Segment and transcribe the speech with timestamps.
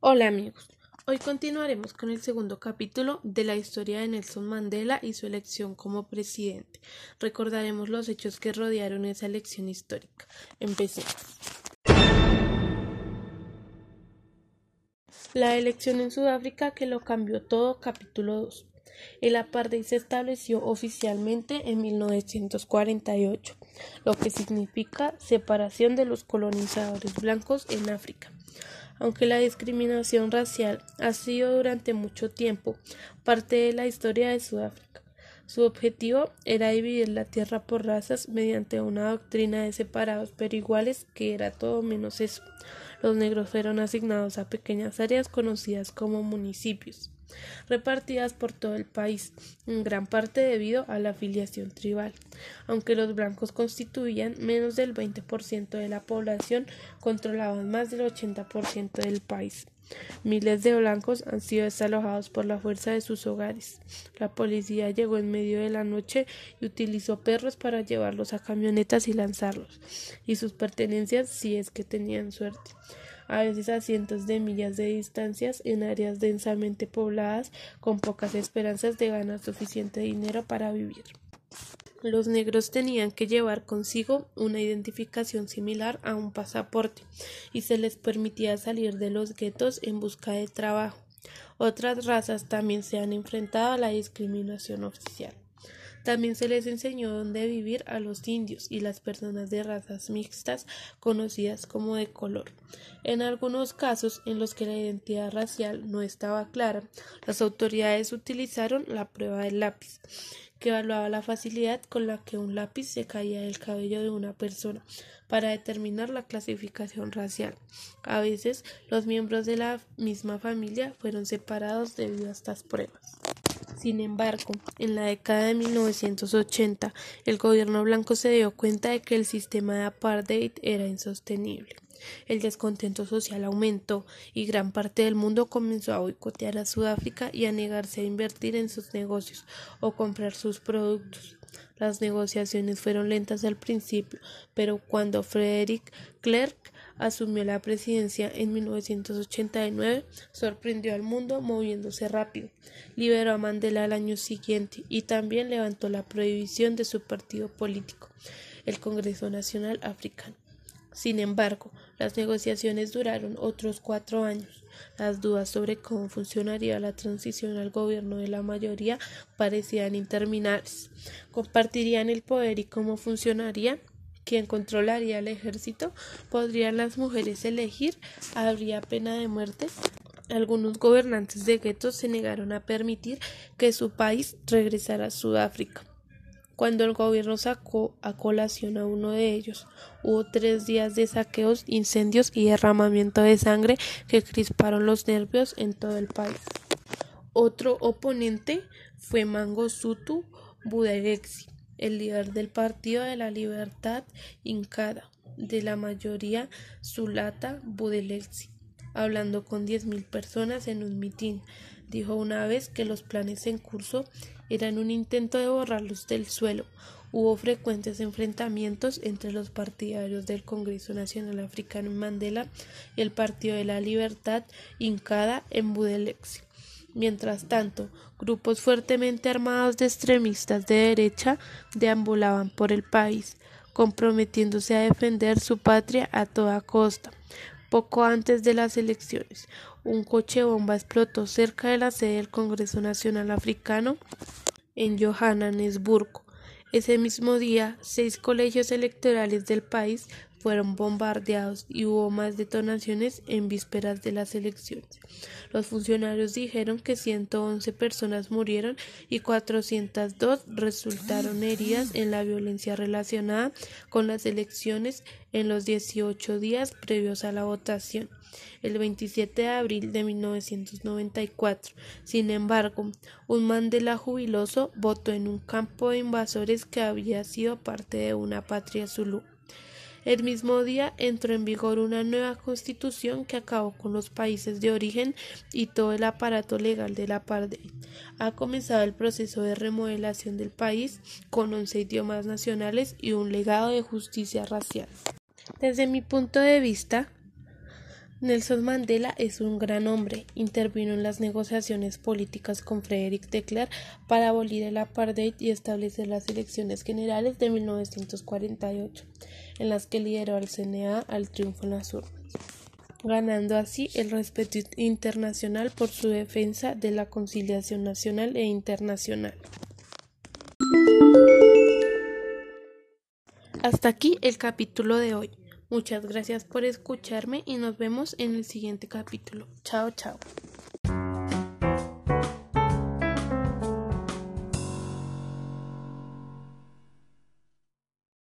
[0.00, 0.68] Hola amigos,
[1.08, 5.74] hoy continuaremos con el segundo capítulo de la historia de Nelson Mandela y su elección
[5.74, 6.78] como presidente.
[7.18, 10.28] Recordaremos los hechos que rodearon esa elección histórica.
[10.60, 11.12] Empecemos.
[15.34, 18.66] La elección en Sudáfrica que lo cambió todo, capítulo 2.
[19.20, 23.56] El apartheid se estableció oficialmente en 1948,
[24.04, 28.30] lo que significa separación de los colonizadores blancos en África.
[28.98, 32.76] Aunque la discriminación racial ha sido durante mucho tiempo
[33.24, 34.97] parte de la historia de Sudáfrica,
[35.48, 41.06] su objetivo era dividir la tierra por razas mediante una doctrina de separados pero iguales
[41.14, 42.42] que era todo menos eso.
[43.02, 47.10] Los negros fueron asignados a pequeñas áreas conocidas como municipios
[47.68, 49.32] repartidas por todo el país,
[49.66, 52.12] en gran parte debido a la afiliación tribal.
[52.66, 56.66] Aunque los blancos constituían menos del 20% de la población,
[57.00, 59.66] controlaban más del 80% del país.
[60.24, 63.80] Miles de blancos han sido desalojados por la fuerza de sus hogares.
[64.18, 66.26] La policía llegó en medio de la noche
[66.60, 69.80] y utilizó perros para llevarlos a camionetas y lanzarlos,
[70.26, 72.70] y sus pertenencias si es que tenían suerte
[73.28, 78.96] a veces a cientos de millas de distancias en áreas densamente pobladas con pocas esperanzas
[78.98, 81.04] de ganar suficiente dinero para vivir.
[82.02, 87.02] Los negros tenían que llevar consigo una identificación similar a un pasaporte
[87.52, 90.98] y se les permitía salir de los guetos en busca de trabajo.
[91.56, 95.34] Otras razas también se han enfrentado a la discriminación oficial.
[96.04, 100.66] También se les enseñó dónde vivir a los indios y las personas de razas mixtas
[101.00, 102.52] conocidas como de color.
[103.04, 106.82] En algunos casos en los que la identidad racial no estaba clara,
[107.26, 110.00] las autoridades utilizaron la prueba del lápiz
[110.58, 114.32] que evaluaba la facilidad con la que un lápiz se caía del cabello de una
[114.32, 114.84] persona
[115.28, 117.54] para determinar la clasificación racial.
[118.02, 123.18] A veces los miembros de la misma familia fueron separados debido a estas pruebas.
[123.78, 126.92] Sin embargo, en la década de 1980,
[127.24, 131.76] el gobierno blanco se dio cuenta de que el sistema de apartheid era insostenible.
[132.26, 137.46] El descontento social aumentó y gran parte del mundo comenzó a boicotear a Sudáfrica y
[137.46, 139.44] a negarse a invertir en sus negocios
[139.80, 141.36] o comprar sus productos.
[141.76, 144.18] Las negociaciones fueron lentas al principio,
[144.54, 152.48] pero cuando Frederick Clerk asumió la presidencia en 1989, sorprendió al mundo moviéndose rápido.
[152.96, 158.08] Liberó a Mandela al año siguiente y también levantó la prohibición de su partido político,
[158.66, 160.34] el Congreso Nacional Africano.
[160.92, 164.64] Sin embargo, las negociaciones duraron otros cuatro años.
[164.98, 168.98] Las dudas sobre cómo funcionaría la transición al gobierno de la mayoría
[169.36, 170.90] parecían interminables.
[171.30, 173.78] ¿Compartirían el poder y cómo funcionaría?
[174.28, 175.94] ¿Quién controlaría el ejército?
[176.28, 177.96] ¿Podrían las mujeres elegir?
[178.34, 179.68] ¿Habría pena de muerte?
[180.28, 183.20] Algunos gobernantes de guetos se negaron a permitir
[183.56, 185.82] que su país regresara a Sudáfrica.
[186.56, 189.66] Cuando el gobierno sacó a colación a uno de ellos,
[190.02, 193.78] hubo tres días de saqueos, incendios y derramamiento de sangre
[194.08, 196.36] que crisparon los nervios en todo el país.
[197.32, 198.62] Otro oponente
[198.98, 200.26] fue Mangosuthu
[200.66, 201.46] Budelexi,
[201.78, 204.04] el líder del Partido de la Libertad
[204.44, 206.48] Incada, de la mayoría
[206.84, 208.50] Zulata Budelexi,
[208.94, 211.40] hablando con diez mil personas en un mitin,
[211.88, 214.04] dijo una vez que los planes en curso
[214.50, 216.64] eran un intento de borrarlos del suelo.
[217.10, 222.46] Hubo frecuentes enfrentamientos entre los partidarios del Congreso Nacional Africano en Mandela
[222.96, 224.44] y el Partido de la Libertad
[224.78, 226.40] Incada en Budelexi.
[226.98, 227.88] Mientras tanto,
[228.18, 231.38] grupos fuertemente armados de extremistas de derecha
[231.76, 233.36] deambulaban por el país,
[233.72, 237.12] comprometiéndose a defender su patria a toda costa.
[237.70, 239.46] Poco antes de las elecciones,
[239.84, 243.96] un coche bomba explotó cerca de la sede del Congreso Nacional Africano
[244.74, 246.24] en Johannesburgo.
[246.72, 253.48] Ese mismo día, seis colegios electorales del país fueron bombardeados y hubo más detonaciones en
[253.48, 255.00] vísperas de las elecciones.
[255.52, 258.76] Los funcionarios dijeron que 111 personas murieron
[259.08, 263.52] y 402 resultaron heridas en la violencia relacionada
[263.88, 265.02] con las elecciones
[265.32, 268.08] en los 18 días previos a la votación,
[268.62, 271.74] el 27 de abril de 1994.
[272.04, 272.90] Sin embargo,
[273.26, 278.42] un Mandela jubiloso votó en un campo de invasores que había sido parte de una
[278.42, 279.22] patria zulú.
[280.04, 284.70] El mismo día entró en vigor una nueva constitución que acabó con los países de
[284.70, 285.14] origen
[285.52, 287.70] y todo el aparato legal de la apartheid.
[288.18, 291.00] Ha comenzado el proceso de remodelación del país
[291.30, 294.88] con once idiomas nacionales y un legado de justicia racial.
[295.60, 297.10] Desde mi punto de vista,
[298.20, 300.26] Nelson Mandela es un gran hombre.
[300.34, 303.70] Intervino en las negociaciones políticas con Frederick de Klerk
[304.08, 309.04] para abolir el apartheid y establecer las elecciones generales de 1948,
[309.60, 312.10] en las que lideró al CNA al triunfo en las urnas,
[313.04, 319.34] ganando así el respeto internacional por su defensa de la conciliación nacional e internacional.
[323.62, 325.37] Hasta aquí el capítulo de hoy.
[325.70, 329.46] Muchas gracias por escucharme y nos vemos en el siguiente capítulo.
[329.64, 330.18] Chao, chao.